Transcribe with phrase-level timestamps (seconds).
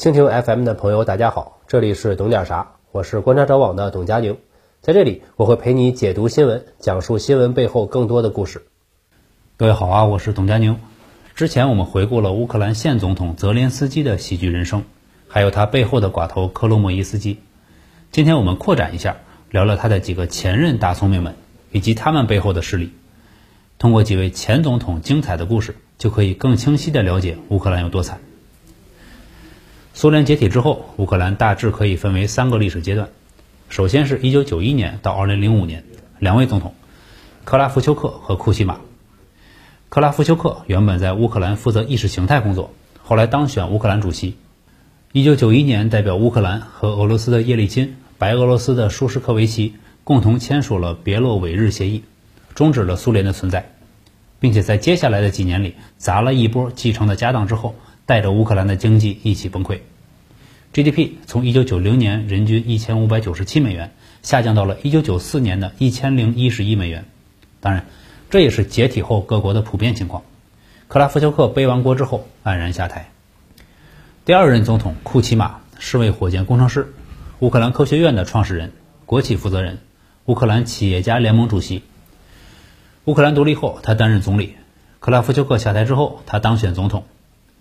[0.00, 4.38] 蜻蜓 FM 的朋友，大家好，这里是懂点啥，我是观察者网的董佳宁，
[4.80, 8.62] 在这里我会陪你解读新闻，讲述新闻背后更多的故事。
[9.58, 10.78] 各位好啊，我是董佳宁。
[11.34, 14.84] 之前我们回顾了乌克兰现总统泽连斯基的喜剧人生，
[15.28, 17.38] 还有他背后的寡头克罗莫伊斯基。
[18.10, 19.18] 今天我们扩展一下，
[19.50, 21.34] 聊聊他的几个前任大聪明们，
[21.72, 22.94] 以及他们背后的势力。
[23.78, 28.18] 通过几位前总统精彩的故事，就可以更清晰地了解乌克兰有多惨。
[30.00, 33.10] 苏联解体之后，乌克兰大致可以分为三个历史阶段。
[33.68, 35.84] 首先是一九九一年到二零零五年，
[36.18, 36.72] 两位总统，
[37.44, 38.80] 克拉夫丘克和库奇马。
[39.90, 44.36] 克拉夫丘克原本在乌克兰负责意识形态工作，后来当选乌克兰主席。
[45.12, 52.04] 一九九一年，代表乌克兰和俄罗斯的叶利钦、白俄罗斯的舒什科维奇共同签署了别洛韦日协议，
[52.54, 53.70] 终止了苏联的存在，
[54.38, 57.74] 并且在接下来的几年里砸了一波继承的家当之后。
[58.06, 59.78] 带着乌克兰的经济一起崩溃
[60.72, 63.92] ，GDP 从1990年人均1597美元
[64.22, 67.04] 下降到了1994年的1011美元。
[67.60, 67.86] 当然，
[68.30, 70.22] 这也是解体后各国的普遍情况。
[70.88, 73.10] 克拉夫丘克背完锅之后黯然下台。
[74.24, 76.92] 第二任总统库奇马是位火箭工程师，
[77.38, 78.72] 乌克兰科学院的创始人、
[79.06, 79.78] 国企负责人、
[80.26, 81.82] 乌克兰企业家联盟主席。
[83.06, 84.56] 乌克兰独立后，他担任总理。
[85.00, 87.04] 克拉夫丘克下台之后，他当选总统。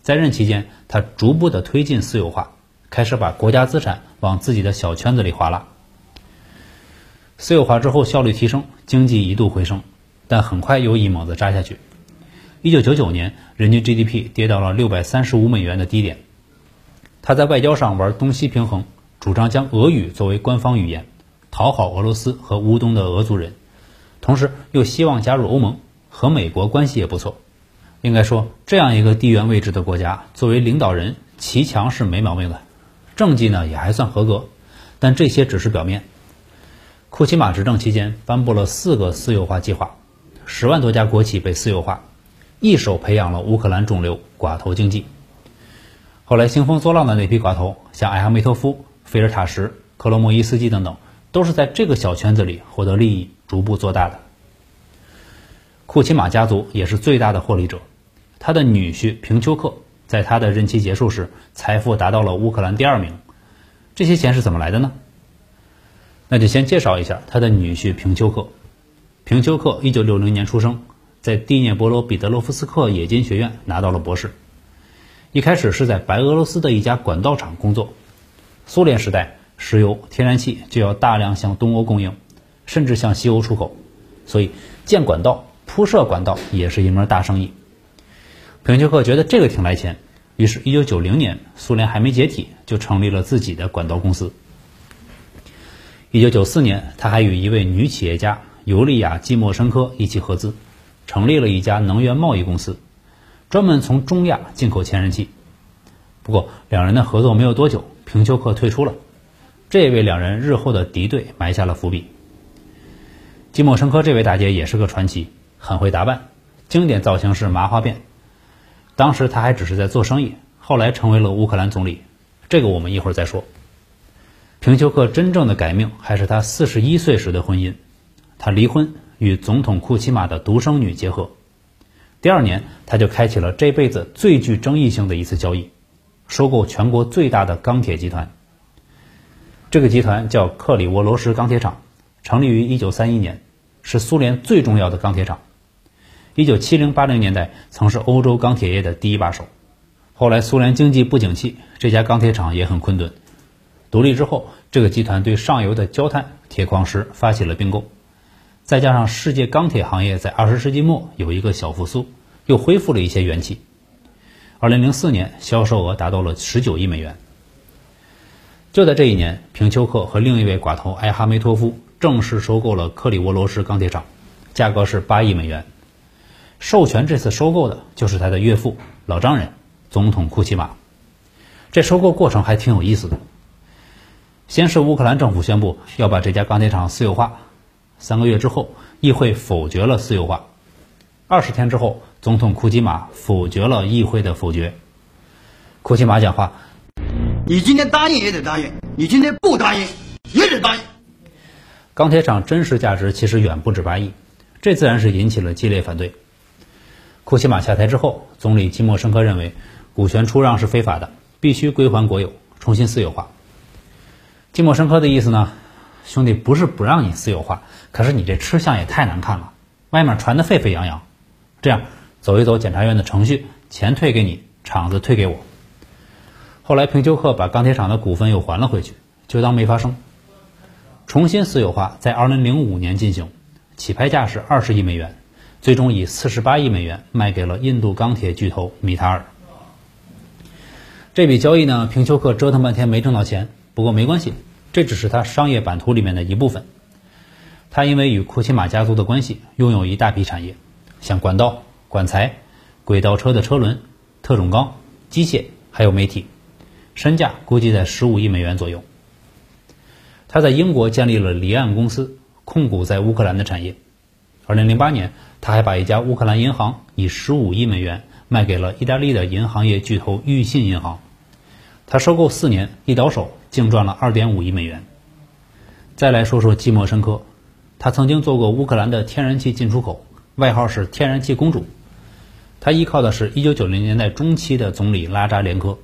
[0.01, 2.51] 在任期间，他逐步的推进私有化，
[2.89, 5.65] 开始把国家资产往自己的小圈子里划拉。
[7.37, 9.81] 私有化之后，效率提升，经济一度回升，
[10.27, 11.77] 但很快又一猛子扎下去。
[12.61, 16.17] 一九九九年，人均 GDP 跌到了六百三十五美元的低点。
[17.21, 18.83] 他在外交上玩东西平衡，
[19.19, 21.05] 主张将俄语作为官方语言，
[21.51, 23.53] 讨好俄罗斯和乌东的俄族人，
[24.19, 27.37] 同时又希望加入欧盟，和美国关系也不错。
[28.01, 32.61] 应该说，这样一个地缘位置的国家，作为领导人，骑墙是没毛病的，
[33.19, 34.45] 政绩呢也还算合格，
[34.97, 36.05] 但这些只是表面。
[37.09, 39.97] 库奇马执政期间，颁布了四个私有化计划，
[40.45, 42.05] 十万多家国企被私有化，
[42.61, 45.05] 一手培养了乌克兰肿瘤寡头经济。
[46.23, 50.95] 后来兴风作浪的那批寡头，像艾哈梅托夫、菲尔塔什、克罗莫伊斯基等等，
[51.33, 54.19] 都是在这个小圈子里获得利益，逐步做大的。
[55.87, 57.79] 库奇马家族也是最大的获利者。
[58.39, 59.73] 他的女婿平丘克
[60.09, 63.19] 在他的任期结束时，财富达到了乌克兰第二名。
[63.93, 64.91] 这些钱是怎么来的呢？
[66.27, 68.47] 那就先介绍一下他的女婿平丘克。
[69.23, 70.81] 平丘克一九六零年出生，
[71.21, 74.33] 在第聂伯罗彼得洛夫斯克冶金学院拿到了博士。
[75.31, 77.93] 一开始是在白俄罗斯的一家管道厂工作。
[78.65, 82.15] 苏联时代，石油、天然气就要大量向东欧供应，
[82.65, 83.77] 甚至向西欧出口，
[84.25, 84.49] 所以
[84.85, 87.53] 建管道、铺设管道也是一门大生意。
[88.63, 89.97] 平丘克觉得这个挺来钱，
[90.35, 94.31] 于是1990年苏联还没解体，就成立了自己的管道公司。
[96.11, 100.53] 1994年，他还与一位女企业家尤利亚·季莫申科一起合资，
[101.07, 102.79] 成立了一家能源贸易公司，
[103.49, 105.29] 专门从中亚进口天然气。
[106.21, 108.93] 不过，两人的合作没有多久，平丘克退出了，
[109.69, 112.07] 这也为两人日后的敌对埋下了伏笔。
[113.51, 116.27] 季莫申科这位大姐也是个传奇，很会打扮，
[116.67, 117.95] 经典造型是麻花辫。
[118.99, 122.01] 当时他还只是在做生意，后来成为了乌克兰总理，
[122.49, 123.45] 这个我们一会儿再说。
[124.59, 127.75] 平丘克真正的改命还是他四十一岁时的婚姻，
[128.39, 131.31] 他离婚与总统库奇马的独生女结合，
[132.19, 135.69] 第二年他就开启了这辈子最具争议性的一次交易，
[136.27, 138.29] 收购全国最大的钢铁集团。
[139.71, 141.81] 这个集团叫克里沃罗什钢铁厂，
[142.21, 143.41] 成立于一九三一年，
[143.81, 145.39] 是苏联最重要的钢铁厂。
[146.39, 149.49] 一九七零八零年代曾是欧洲钢铁业的第一把手，
[150.13, 153.11] 后来苏联经济不景气，这家钢铁厂也很困顿。
[153.91, 157.89] 独立之后，这个集团对上游的焦炭、铁矿石发起了并购，
[158.63, 162.07] 再加上世界钢铁行业在二十世纪末有一个小复苏，
[162.45, 163.59] 又恢复了一些元气。
[164.59, 167.17] 二零零四年销售额达到了十九亿美元。
[168.71, 174.05] 就在这一年，平丘克和另一位寡头艾哈梅托夫正式收购了克里沃罗什钢铁厂，
[174.53, 175.65] 价格是八亿美元。
[176.59, 179.53] 授权这次收购的就是他的岳父老丈人
[179.89, 180.71] 总统库奇马。
[181.71, 183.17] 这收购过程还挺有意思的。
[184.47, 187.39] 先是乌克兰政府宣布要把这家钢铁厂私有化，
[187.97, 190.47] 三个月之后，议会否决了私有化。
[191.27, 194.73] 二十天之后，总统库奇马否决了议会的否决。
[195.83, 196.53] 库奇马讲话
[197.45, 199.87] ：“你今天答应也得答应，你今天不答应
[200.33, 200.81] 也得答应。”
[201.93, 204.11] 钢铁厂真实价值其实远不止八亿，
[204.61, 206.15] 这自然是引起了激烈反对。
[207.29, 209.53] 库奇马下台之后，总理基莫申科认为
[209.93, 213.27] 股权出让是非法的，必须归还国有，重新私有化。
[214.51, 215.51] 季莫申科的意思呢，
[216.05, 217.61] 兄弟不是不让你私有化，
[217.91, 219.51] 可是你这吃相也太难看了，
[219.91, 221.03] 外面传的沸沸扬扬，
[221.61, 221.83] 这样
[222.19, 225.37] 走一走检察院的程序，钱退给你，厂子退给我。
[226.63, 228.93] 后来平丘克把钢铁厂的股份又还了回去，
[229.27, 229.95] 就当没发生。
[231.05, 233.29] 重新私有化在2005年进行，
[233.77, 235.15] 起拍价是二十亿美元，
[235.61, 239.25] 最终以四十八亿美元卖给了印度钢铁巨头米塔尔。
[241.13, 244.33] 这笔交易呢，平丘克折腾半天没挣到钱，不过没关系，
[244.71, 246.65] 这只是他商业版图里面的一部分。
[247.71, 250.55] 他因为与库奇马家族的关系，拥有一大批产业，
[251.01, 252.37] 像管道、管材、
[252.85, 253.81] 轨道车的车轮、
[254.21, 254.77] 特种钢、
[255.09, 256.25] 机械，还有媒体，
[256.95, 258.83] 身价估计在十五亿美元左右。
[260.29, 263.75] 他在英国建立了离岸公司，控股在乌克兰的产业。
[264.45, 270.99] 二零零八年，他还把一家乌克兰银行以十五亿美元卖给了意大利的银行业巨头裕信银行。
[271.87, 274.85] 他收购四年，一倒手净赚了二点五亿美元。
[275.95, 277.23] 再来说说季莫申科，
[277.79, 280.05] 他曾经做过乌克兰的天然气进出口，
[280.35, 281.65] 外号是“天然气公主”。
[282.61, 285.77] 他依靠的是一九九零年代中期的总理拉扎连科。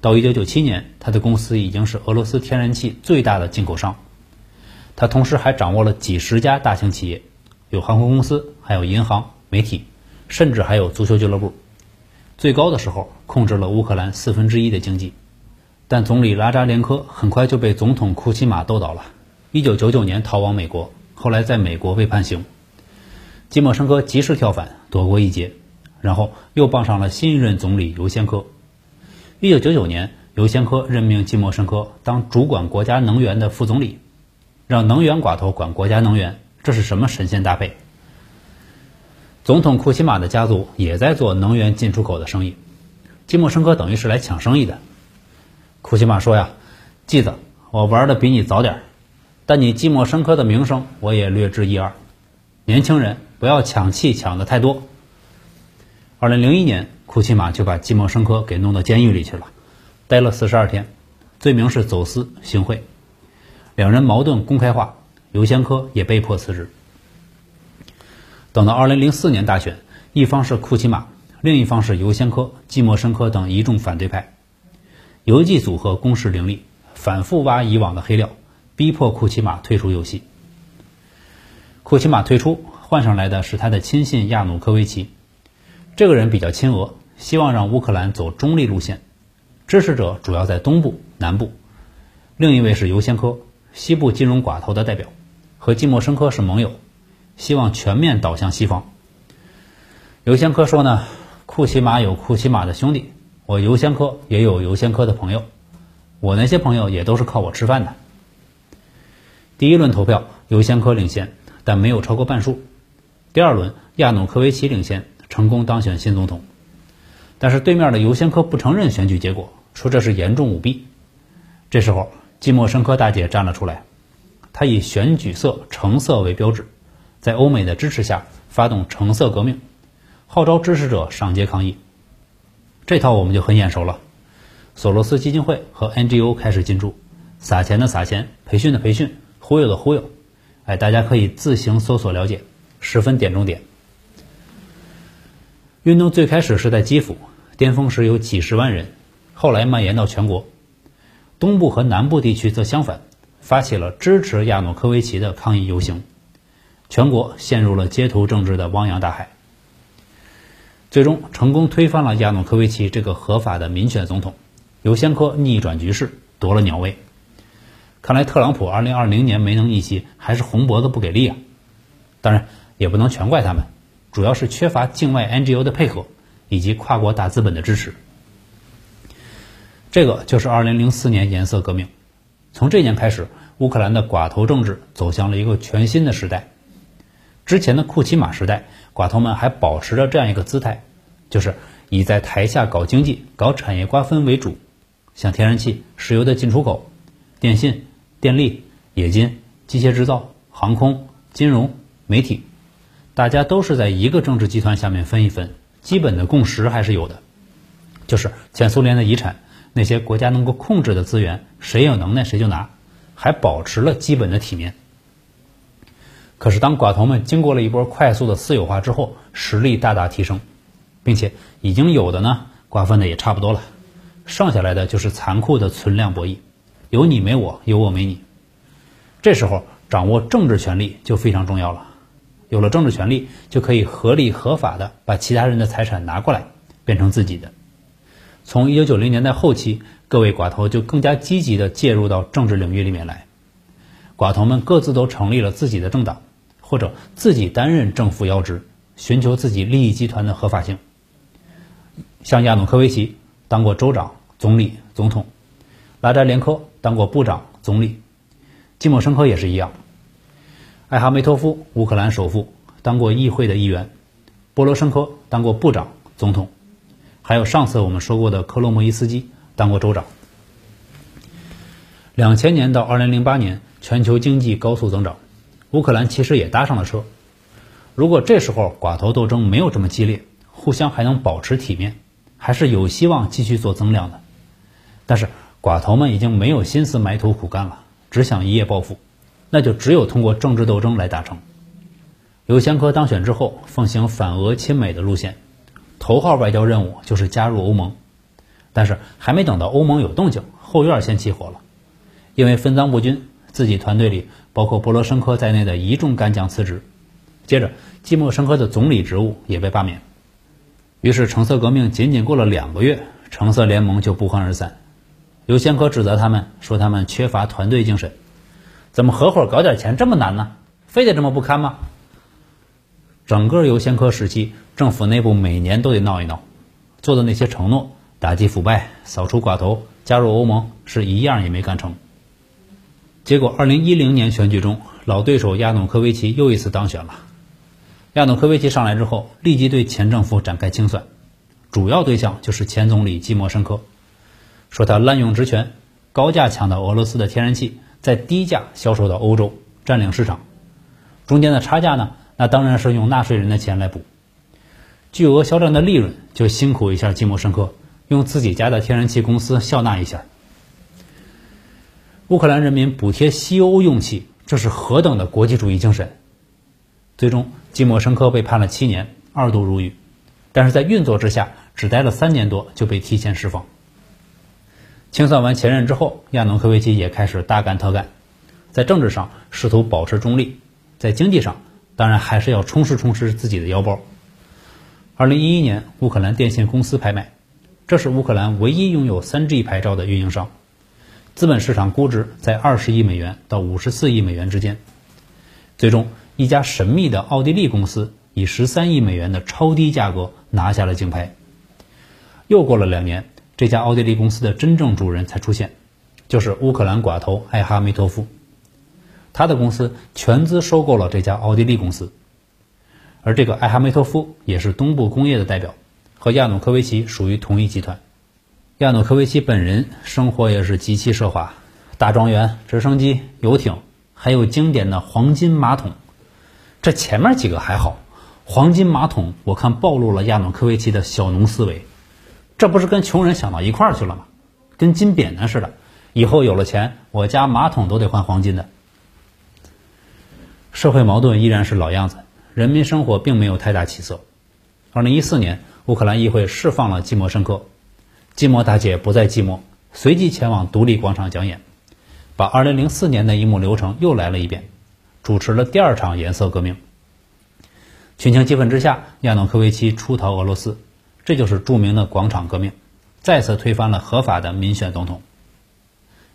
[0.00, 3.96] 到一九九七年，他的公司已经是俄罗斯天然气最大的进口商。
[4.94, 7.22] 他同时还掌握了几十家大型企业，
[7.70, 9.86] 有航空公司，还有银行、媒体，
[10.28, 11.54] 甚至还有足球俱乐部。
[12.36, 15.14] 最高的时候，控制了乌克兰四分之一的经济。
[15.88, 19.04] 但总理拉扎连科很快就被总统库奇马斗倒了。
[19.52, 22.44] 一九九九年逃往美国，后来在美国被判刑。
[23.48, 25.52] 季莫申科及时跳反，躲过一劫，
[26.02, 28.44] 然后又傍上了新一任总理尤先科。
[29.40, 33.96] 一九九九年，尤先科任命季莫申科当主管国家能源的副总理，
[34.66, 37.74] 让能源寡头管国家能源，这是什么神仙搭配？
[39.48, 42.54] 总统库奇马的家族也在做能源进出口的生意，
[43.26, 44.78] 季莫申科等于是来抢生意的。
[45.80, 46.50] 库奇马说呀
[47.08, 47.32] ：“季子，
[47.70, 48.82] 我玩的比你早点，
[49.46, 51.94] 但你季莫申科的名声我也略知一二。
[52.66, 54.82] 年轻人不要抢气抢的太多。”
[56.20, 56.90] 二零零一年。
[57.06, 59.46] 库奇马就把季莫申科给弄到监狱里去了，
[60.08, 60.92] 待了四十二天，
[61.40, 62.84] 罪名是走私行贿，
[63.76, 64.96] 两人矛盾公开化，
[65.32, 66.68] 尤先科也被迫辞职。
[68.58, 69.76] 等到二零零四年大选，
[70.12, 71.06] 一方是库奇马，
[71.42, 74.34] 另一方是尤先科、季莫申科等一众反对派，
[75.22, 78.30] 游记组合攻势凌厉，反复挖以往的黑料，
[78.74, 80.24] 逼迫库奇马退出游戏。
[81.84, 85.10] 库奇马退出，换上来的是他的亲信亚努科维奇。
[85.94, 89.02] 这个人比较亲俄，希望让乌克兰走中立路线，
[89.68, 91.52] 支持者主要在东部、南部。
[92.36, 93.38] 另一位是尤先科，
[93.72, 95.06] 西部金融寡头的代表，
[95.58, 96.72] 和季莫申科是盟友，
[97.38, 98.90] 希望全面倒向西方。
[100.24, 101.06] 尤先科说呢，
[101.46, 103.10] 库奇马有库奇马的兄弟，
[103.46, 105.44] 我尤先科也有尤先科的朋友，
[106.20, 107.94] 我那些朋友也都是靠我吃饭的。
[109.56, 111.32] 第一轮投票，尤先科领先，
[111.64, 112.60] 但没有超过半数。
[113.32, 115.06] 第二轮，亚努科维奇领先。
[115.30, 116.40] 成功当选新总统，
[117.38, 120.86] 但是对面的尤先科不承认选举结果，说这是严重舞弊。
[121.68, 122.10] 这时候，
[122.40, 123.82] 季莫申科大姐站了出来，
[124.54, 126.66] 她以选举色橙色为标志，
[127.20, 129.60] 在欧美的支持下发动橙色革命，
[130.26, 131.76] 号召支持者上街抗议。
[132.86, 133.98] 这套我们就很眼熟了，
[134.74, 136.96] 索罗斯基金会和 NGO 开始进驻，
[137.38, 140.10] 撒钱的撒钱，培训的培训，忽悠的忽悠。
[140.64, 142.42] 哎，大家可以自行搜索了解，
[142.80, 143.62] 十分点中点。
[145.82, 147.16] 运动最开始是在基辅，
[147.56, 148.92] 巅峰时有几十万人，
[149.34, 150.46] 后来蔓延到全国。
[151.38, 153.02] 东部和南部地区则相反，
[153.40, 156.02] 发起了支持亚努科维奇的抗议游行，
[156.88, 159.28] 全国陷入了街头政治的汪洋大海。
[160.90, 164.34] 最终成功推翻了亚努科维奇这个合法的民选总统，
[164.82, 166.98] 尤先科逆转局势夺了鸟位。
[168.00, 171.36] 看来特朗普2020年没能逆袭，还是红脖子不给力啊！
[172.22, 173.64] 当然也不能全怪他们。
[174.12, 176.06] 主要是缺乏境外 NGO 的配合，
[176.48, 177.94] 以及跨国大资本的支持。
[179.90, 181.88] 这个就是2004年颜色革命。
[182.54, 183.28] 从这年开始，
[183.58, 186.48] 乌克兰的寡头政治走向了一个全新的时代。
[187.48, 190.82] 之前的库奇马时代，寡头们还保持着这样一个姿态，
[191.30, 191.54] 就是
[191.88, 194.58] 以在台下搞经济、搞产业瓜分为主，
[195.14, 196.90] 像天然气、石油的进出口、
[197.40, 197.86] 电信、
[198.20, 201.72] 电力、冶金、机械制造、航空、金融、
[202.06, 202.44] 媒体。
[203.14, 207.22] 大家都是在一个政治集团下面分一分，基本的共识还是有的，
[208.06, 209.36] 就是前苏联的遗产，
[209.72, 212.68] 那些国家能够控制的资源，谁有能耐谁就拿，
[213.14, 214.74] 还保持了基本的体面。
[216.38, 220.40] 可是当寡头们经过了一波快速的私有化之后，实力大大提升，
[221.02, 223.60] 并且已经有的呢瓜分的也差不多了，
[224.24, 226.36] 剩下来的就是残酷的存量博弈，
[226.90, 228.20] 有你没我，有我没你。
[229.20, 231.86] 这时候掌握政治权力就非常重要了。
[232.48, 236.46] 有了政治权力，就可以合理合法的把其他人的财产拿过来，
[236.84, 237.50] 变成自己的。
[238.44, 243.26] 从一九九零年代后期，各位寡头就更加积极的介入到政治领域里面来。
[244.16, 246.22] 寡头们各自都成立了自己的政党，
[246.68, 248.60] 或者自己担任政府要职，
[248.94, 250.76] 寻求自己利益集团的合法性。
[252.22, 253.16] 像亚努科维奇
[253.48, 255.24] 当过州长、总理、总统，
[256.02, 258.02] 拉扎连科当过部长、总理，
[258.78, 259.72] 季莫申科也是一样。
[260.90, 263.86] 艾哈梅托夫，乌克兰首富，当过议会的议员；
[264.52, 266.50] 波罗申科当过部长、总统，
[267.22, 270.04] 还有上次我们说过的克洛莫伊斯基当过州长。
[272.14, 275.16] 两千年到二零零八年，全球经济高速增长，
[275.70, 277.04] 乌克兰其实也搭上了车。
[277.94, 281.96] 如果这时候寡头斗争没有这么激烈，互相还能保持体面，
[282.36, 284.20] 还是有希望继续做增量的。
[285.06, 285.28] 但是
[285.60, 288.98] 寡头们已经没有心思埋头苦干了，只想一夜暴富。
[289.50, 291.38] 那就只有通过政治斗争来达成。
[292.46, 295.36] 尤先科当选之后，奉行反俄亲美的路线，
[295.98, 297.96] 头号外交任务就是加入欧盟。
[298.72, 301.60] 但是还没等到欧盟有动静，后院先起火了，
[302.34, 306.82] 因为分赃不均，自己团队里包括波罗申科在内的一众干将辞职，
[307.46, 307.70] 接着
[308.02, 310.00] 季莫申科的总理职务也被罢免。
[311.00, 314.78] 于是橙色革命仅仅过了两个月，橙色联盟就不欢而散。
[315.46, 318.14] 尤先科指责他们说他们缺乏团队精神。
[318.90, 320.56] 怎么合伙搞点钱这么难呢？
[320.88, 321.78] 非得这么不堪吗？
[323.26, 326.42] 整个尤先科时期，政府内部每年都得闹一闹，
[327.00, 331.94] 做的那些承诺，打击腐败、扫除寡头、加入欧盟，是一样也没干成。
[333.28, 337.16] 结果，二零一零年选举中，老对手亚努科维奇又一次当选了。
[338.14, 341.02] 亚努科维奇上来之后，立即对前政府展开清算，
[341.70, 343.82] 主要对象就是前总理季莫申科，
[344.70, 345.72] 说他滥用职权，
[346.14, 347.76] 高价抢到俄罗斯的天然气。
[348.00, 349.52] 在低价销售到欧洲，
[349.84, 350.40] 占领市场，
[351.26, 352.12] 中间的差价呢？
[352.38, 354.00] 那当然是用纳税人的钱来补。
[355.12, 357.74] 巨额销量的利润，就辛苦一下季莫申科，
[358.08, 360.22] 用自己家的天然气公司笑纳一下。
[362.28, 366.18] 乌克兰人民补贴西欧用气，这是何等的国际主义精神！
[367.16, 369.94] 最终，季莫申科被判了七年，二度入狱，
[370.52, 373.64] 但是在运作之下，只待了三年多就被提前释放。
[375.10, 378.08] 清算完前任之后，亚努科维奇也开始大干特干，
[378.72, 380.58] 在政治上试图保持中立，
[380.98, 381.62] 在经济上
[381.96, 384.00] 当然还是要充实充实自己的腰包。
[385.16, 387.32] 二零一一年，乌克兰电信公司拍卖，
[387.86, 390.50] 这是乌克兰唯一拥有三 G 牌照的运营商，
[391.38, 394.76] 资本市场估值在二十亿美元到五十四亿美元之间。
[395.76, 401.36] 最终，一家神秘的奥地利公司以十三亿美元的超低价格拿下了竞拍。
[402.48, 403.26] 又过了两年。
[403.56, 405.70] 这家奥地利公司的真正主人才出现，
[406.26, 408.26] 就是乌克兰寡头艾哈梅托夫，
[409.32, 412.12] 他的公司全资收购了这家奥地利公司，
[413.22, 415.76] 而这个艾哈梅托夫也是东部工业的代表，
[416.18, 418.00] 和亚努科维奇属于同一集团。
[418.78, 421.52] 亚努科维奇本人生活也是极其奢华，
[421.96, 423.78] 大庄园、直升机、游艇，
[424.14, 425.94] 还有经典的黄金马桶。
[426.80, 427.98] 这前面几个还好，
[428.44, 431.84] 黄金马桶我看暴露了亚努科维奇的小农思维。
[432.56, 434.26] 这不是跟穷人想到一块儿去了吗？
[434.76, 435.72] 跟金扁担似的，
[436.12, 438.68] 以后有了钱，我家马桶都得换黄金的。
[440.70, 442.18] 社会矛盾依然是老样子，
[442.54, 444.20] 人民生活并没有太大起色。
[444.92, 447.66] 二零一四年，乌克兰议会释放了季莫申科，
[448.38, 449.58] 寂寞大姐不再寂寞，
[449.92, 451.60] 随即前往独立广场讲演，
[452.36, 454.68] 把二零零四年的一幕流程又来了一遍，
[455.24, 456.76] 主持了第二场颜色革命。
[458.16, 460.78] 群情激愤之下，亚努科维奇出逃俄罗斯。
[461.24, 462.70] 这就是著名的广场革命，
[463.22, 465.20] 再次推翻了合法的民选总统。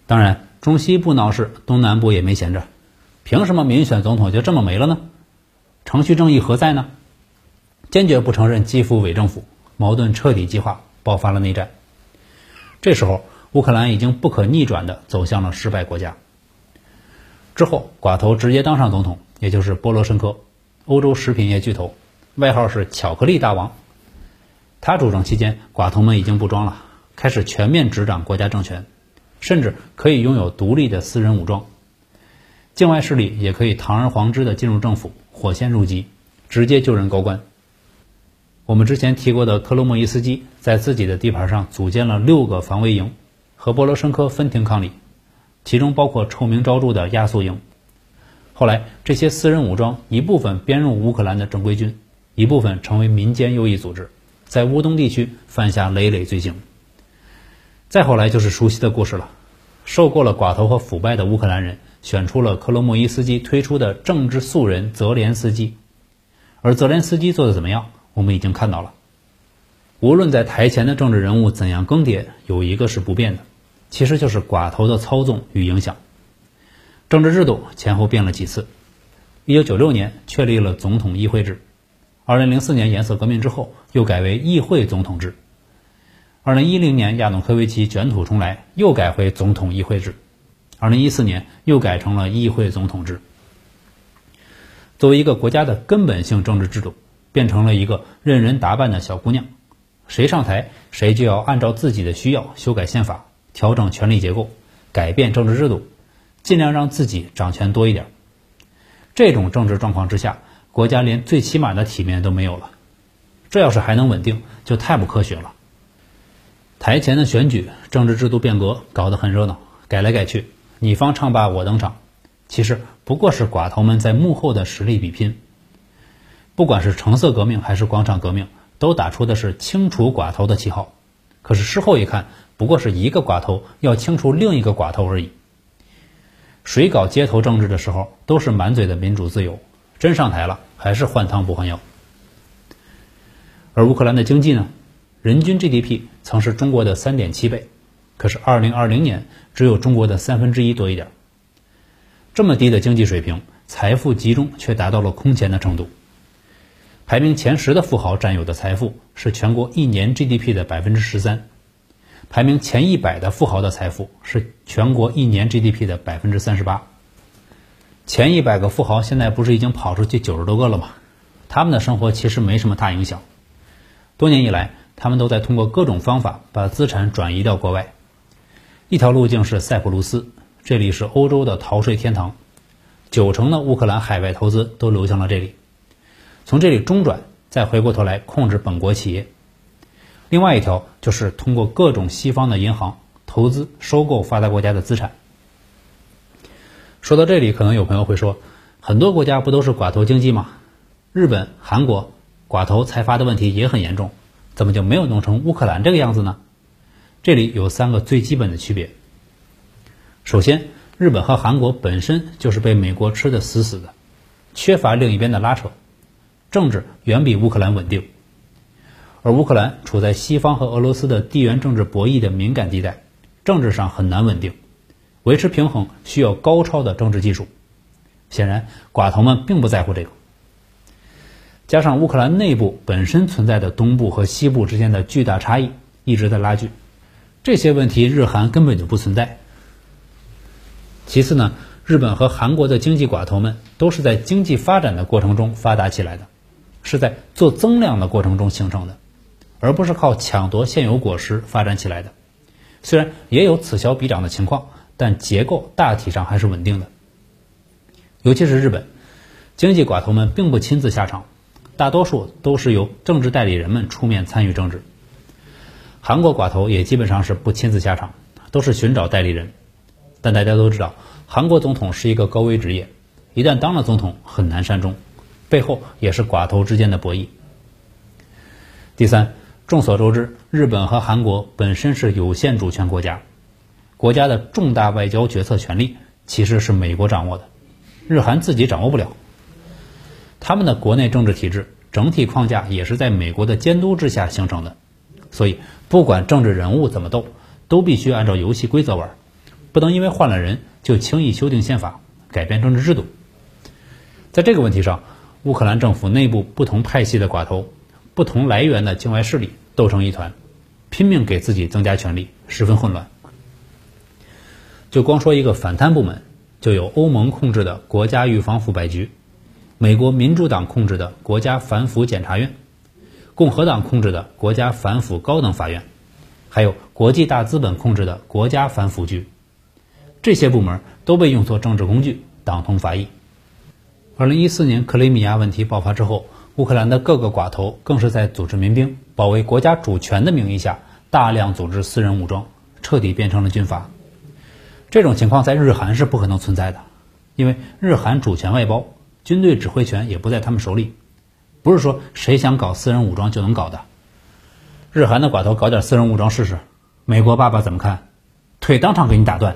[0.06, 2.68] 当然，中西部闹事，东南部也没闲着。
[3.24, 4.98] 凭什么民选总统就这么没了呢？
[5.86, 6.88] 程序正义何在呢？
[7.92, 9.46] 坚决不承认基辅伪政府，
[9.78, 11.72] 矛盾彻底激化，爆发了内战。
[12.84, 13.24] 这时候，
[13.54, 16.18] 乌克兰已经不可逆转地走向了失败国家。
[17.56, 20.36] 之后，寡头直接当上总统，也就是波罗申科，
[20.84, 21.96] 欧洲食品业巨头，
[22.36, 23.72] 外号是“巧克力大王”。
[24.82, 26.84] 他主政期间，寡头们已经不装了，
[27.16, 28.84] 开始全面执掌国家政权，
[29.40, 31.68] 甚至可以拥有独立的私人武装，
[32.76, 36.08] 境外势力也可以堂而皇之的进入政府，火线入籍，
[36.50, 37.40] 直接就任高官。
[38.66, 43.12] 我们之前提过的克罗莫伊斯基，在自己的地盘上组建了六个防卫营，
[43.58, 44.92] 和波罗申科分庭抗礼，
[45.66, 47.60] 其中包括臭名昭著的亚速营。
[48.54, 52.00] 后来，这些私人武装一部分编入乌克兰的正规军，
[52.36, 54.10] 一部分成为民间右翼组织。
[54.46, 56.62] 在乌东地区犯下累累罪行。
[57.90, 59.30] 再后来就是熟悉的故事了，
[59.84, 65.76] 受够了寡头和腐败的乌克兰人选出了克罗莫伊斯基推出的政治素人泽连斯基，
[66.62, 68.94] 而泽连斯基做的怎么样，我们已经看到了。
[70.00, 73.44] 无论在台前的政治人物怎样更迭，有一个是不变的，
[73.90, 75.96] 其实就是寡头的操纵与影响。
[77.10, 78.68] 政治制度前后变了几次。
[79.46, 81.62] 一九九六年确立了总统议会制，
[82.26, 85.36] 二零零四年颜色革命之后又改为议会总统制，
[86.44, 90.16] 二零一零年亚努科维奇卷土重来又改回总统议会制，
[90.80, 93.22] 二零一四年又改成了议会总统制。
[94.98, 96.94] 作为一个国家的根本性政治制度，
[97.34, 99.44] 变成了一个任人打扮的小姑娘，
[100.08, 104.50] 谁上台谁就要按照自己的需要修改宪法、调整权力结构、
[104.94, 105.86] 改变政治制度，
[106.44, 108.06] 尽量让自己掌权多一点。
[109.16, 110.40] 这种政治状况之下，
[110.72, 112.70] 国家连最起码的体面都没有了。
[113.50, 115.52] 这要是还能稳定，就太不科学了。
[116.80, 120.50] 台前的选举、政治制度变革搞得很热闹，改来改去，
[120.80, 121.98] 你方唱罢我登场，
[122.48, 125.40] 其实不过是寡头们在幕后的实力比拼。
[126.56, 130.94] 不管是橙色革命还是广场革命，都打出的是清除寡头的旗号。
[131.42, 135.32] 可是事后一看，不过是一个寡头要清除另一个寡头而已。
[136.64, 139.60] 谁搞街头政治的时候，都是满嘴的民主自由，
[140.00, 141.80] 真上台了，还是换汤不换药。
[143.74, 144.68] 而乌克兰的经济呢，
[145.22, 147.68] 人均 GDP 曾是中国的三点七倍，
[148.18, 151.08] 可是二零二零年只有中国的三分之一多一点。
[152.36, 155.90] 这么低的经济水平，财富集中却达到了空前的程度。
[157.06, 161.50] 排名前十的富豪占有的财富是全国一年 GDP 的百分之十三。
[162.30, 166.84] 排名前一百的富豪的财富是全国一年 GDP 的百分之三十八。
[168.08, 170.90] 前一百个富豪现在不是已经跑出去九十多个了吗？
[171.50, 173.22] 他们的生活其实没什么大影响。
[174.18, 177.94] 多年以来，他们都在通过各种方法把资产转移到国外。
[178.90, 180.30] 一条路径是塞浦路斯，
[180.64, 182.36] 这里是欧洲的逃税天堂，
[183.12, 185.56] 九成的乌克兰海外投资都流向了这里。
[186.46, 189.28] 从这里中转，再回过头来控制本国企业。
[190.30, 195.12] 另外一条就是通过各种西方的银行投资收购发达国家的资产。
[197.02, 198.38] 说到这里，可能有朋友会说，
[198.80, 200.50] 很多国家不都是寡头经济吗？
[201.12, 202.12] 日本、韩国
[202.48, 204.12] 寡头财阀的问题也很严重，
[204.56, 206.38] 怎么就没有弄成乌克兰这个样子呢？
[207.22, 208.90] 这里有三个最基本的区别。
[210.24, 213.94] 首先，日本和韩国本身就是被美国吃得死死的，
[214.56, 215.72] 缺乏另一边的拉扯，
[216.54, 218.06] 政治远比乌克兰稳定。
[219.24, 223.02] 而乌克兰处在西方和俄罗斯的地缘政治博弈的敏感地带，
[223.44, 224.54] 政治上很难稳定，
[225.24, 227.48] 维持平衡需要高超的政治技术。
[228.30, 230.12] 显然，寡头们并不在乎这个。
[231.66, 235.72] 加上乌克兰内部本身存在的东部和西部之间的巨大差异，
[236.04, 236.70] 一直在拉锯。
[237.42, 239.40] 这些问题日韩根本就不存在。
[241.08, 241.54] 其次呢，
[241.86, 246.28] 日本和韩国的经济寡头们都是在经济发展的过程中发达起来的，
[246.84, 248.98] 是在做增量的过程中形成的。
[249.60, 252.12] 而不是靠抢夺现有果实发展起来的，
[252.82, 254.68] 虽然也有此消彼长的情况，
[254.98, 256.88] 但结构大体上还是稳定的。
[258.24, 258.88] 尤其是日本，
[259.56, 261.24] 经济寡头们并不亲自下场，
[261.78, 264.84] 大多数都是由政治代理人们出面参与政治。
[266.02, 268.12] 韩国寡头也基本上是不亲自下场，
[268.52, 269.54] 都是寻找代理人。
[270.20, 270.94] 但大家都知道，
[271.26, 272.90] 韩国总统是一个高危职业，
[273.34, 274.96] 一旦当了总统很难善终，
[275.54, 277.28] 背后也是寡头之间的博弈。
[278.96, 279.34] 第三。
[279.68, 283.22] 众所周知，日本和韩国本身是有限主权国家，
[283.98, 287.46] 国家的重大外交决策权力其实是美国掌握的，
[288.08, 289.16] 日韩自己掌握不了。
[290.42, 294.76] 他们的国内政治体制整体框架也是在美国的监督之下形成的，
[295.32, 297.26] 所以不管政治人物怎么斗，
[297.70, 299.12] 都必须按照游戏规则玩，
[299.72, 303.06] 不能因为换了人就轻易修订宪法、改变政治制度。
[304.34, 305.04] 在这个问题上，
[305.44, 307.72] 乌克兰政府内部不同派系的寡头。
[308.16, 310.34] 不同来源的境外势力斗成一团，
[310.92, 313.08] 拼命给自己增加权力，十分混乱。
[314.92, 316.22] 就光说一个反贪部门，
[316.62, 319.10] 就有欧盟控制的国家预防腐败局，
[319.80, 322.54] 美国民主党控制的国家反腐检察院，
[323.34, 325.82] 共和党控制的国家反腐高等法院，
[326.50, 329.28] 还有国际大资本控制的国家反腐局。
[330.22, 333.08] 这些部门都被用作政治工具，党同伐异。
[334.16, 336.26] 二零一四年克里米亚问题爆发之后。
[336.56, 340.78] 乌克兰的各个寡头更是在组织民兵，保卫国家主权的名义下，
[341.10, 342.46] 大量组织私人武装，
[342.84, 343.90] 彻底变成了军阀。
[344.92, 346.82] 这种情况在日韩是不可能存在的，
[347.36, 348.86] 因为日韩主权外包，
[349.24, 350.94] 军队指挥权也不在他们手里，
[351.64, 353.82] 不是说谁想搞私人武装就能搞的。
[354.92, 356.60] 日韩的寡头搞点私人武装试试，
[357.06, 358.10] 美国爸爸怎么看？
[358.60, 359.56] 腿当场给你打断。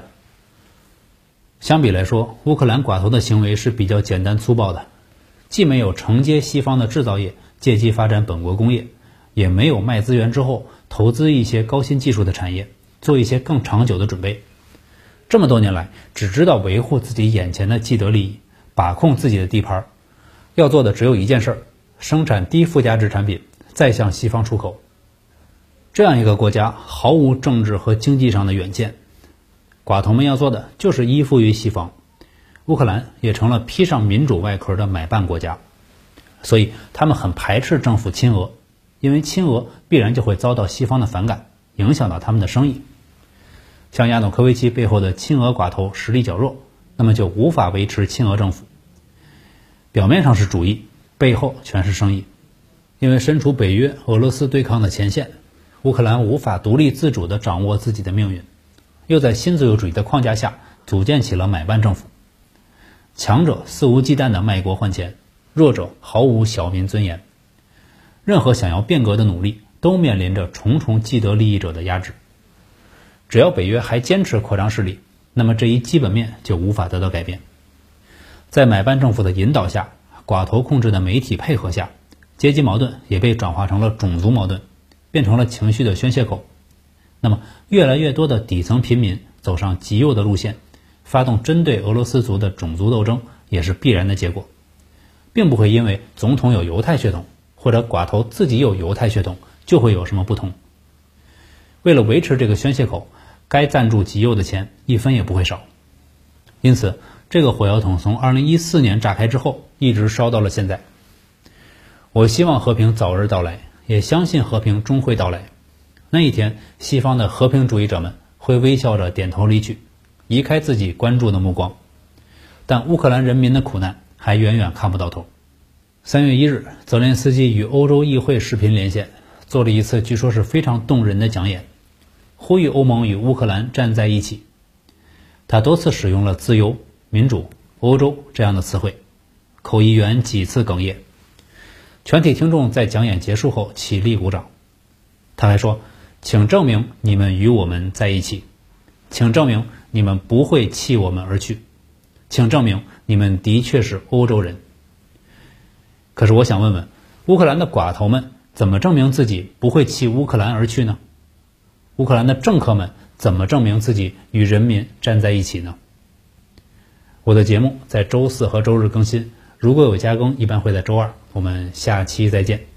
[1.60, 4.86] 相比来说，乌克兰寡头的行为是比较简单粗暴的，
[5.50, 8.88] 既没有承接西方的制造业，借机发展本国工业，
[9.34, 12.70] 也没有卖资源之后投资一些高新技术的产业，
[13.02, 14.44] 做一些更长久的准备。
[15.30, 18.40] 这么多年来，只知道维护自己眼前的既得利益，
[18.76, 19.88] 把控自己的地盘，
[20.56, 21.64] 要做的只有一件事：
[22.00, 23.42] 生产低附加值产品，
[23.74, 24.80] 再向西方出口。
[25.92, 28.96] 这样一个国家毫无政治和经济上的远见。
[29.88, 31.94] 寡头们要做的就是依附于西方，
[32.66, 35.60] 乌克兰也成了披上民主外壳的买办国家，
[36.44, 38.52] 所以他们很排斥政府亲俄，
[39.00, 41.46] 因为亲俄必然就会遭到西方的反感，
[41.78, 42.82] 影响到他们的生意。
[43.94, 46.58] 像亚努科维奇背后的亲俄寡头实力较弱，
[46.98, 48.66] 那么就无法维持亲俄政府。
[49.94, 50.84] 表面上是主义，
[51.18, 52.26] 背后全是生意，
[53.00, 55.32] 因为身处北约、俄罗斯对抗的前线，
[55.84, 58.44] 乌克兰无法独立自主地掌握自己的命运。
[59.08, 62.08] 又在新自由主义的框架下组建起了买办政府，
[63.16, 65.16] 强者肆无忌惮地卖国换钱，
[65.54, 67.24] 弱者毫无小民尊严。
[68.26, 72.14] 任何想要变革的努力都面临着重重既得利益者的压制。
[73.30, 75.00] 只要北约还坚持扩张势力，
[75.34, 77.40] 那么这一基本面就无法得到改变。
[78.50, 79.90] 在买办政府的引导下，
[80.26, 81.90] 寡头控制的媒体配合下，
[82.38, 84.62] 阶级矛盾也被转化成了种族矛盾，
[85.12, 86.46] 变成了情绪的宣泄口。
[87.20, 90.56] 那么，越来越多的底层平民走上极右的路线，
[91.04, 94.48] 发动针对俄罗斯族的种族斗争，也是必然的结果，
[95.34, 97.26] 并不会因为总统有犹太血统
[97.56, 100.54] 或者寡头自己有犹太血统就会有什么不同。
[101.82, 103.08] 为了维持这个宣泄口，
[103.48, 105.62] 该赞助极右的钱一分也不会少。
[106.62, 107.00] 因此，
[107.30, 110.82] 这个火药桶从2014年炸开之后，一直烧到了现在。
[112.12, 115.44] 我希望和平早日到来，也相信和平终会到来。
[116.10, 119.80] 那一天，西方的和平主义者们会微笑着点头离去，
[120.28, 121.76] 移开自己关注的目光。
[122.66, 125.26] 但乌克兰人民的苦难还远远看不到头。
[126.04, 129.10] 三月一日，泽连斯基与欧洲议会视频连线，
[129.48, 131.66] 做了一次据说是非常动人的讲演，
[132.38, 134.44] 呼吁欧盟与乌克兰站在一起。
[135.50, 136.78] 他多次使用了“自由、
[137.10, 137.50] 民主、
[137.82, 138.98] 欧洲”这样的词汇，
[139.62, 141.00] 口译员几次哽咽。
[142.06, 144.48] 全体听众在讲演结束后起立鼓掌。
[145.36, 145.82] 他还说。
[146.22, 148.44] 请证明你们与我们在一起，
[149.10, 151.60] 请证明你们不会弃我们而去，
[152.30, 154.58] 请证明你们的确是欧洲人。
[156.14, 156.88] 可是我想问问，
[157.28, 160.98] 乌克兰的寡头们怎么证明自己不会弃乌克兰而去呢？
[161.96, 165.76] 乌克兰的政客们怎么证明自己与人民站在一起呢？
[167.24, 171.14] 我的节目在周四和周日更新，如果有加更，一般会在周二。
[171.34, 172.77] 我们下期再见。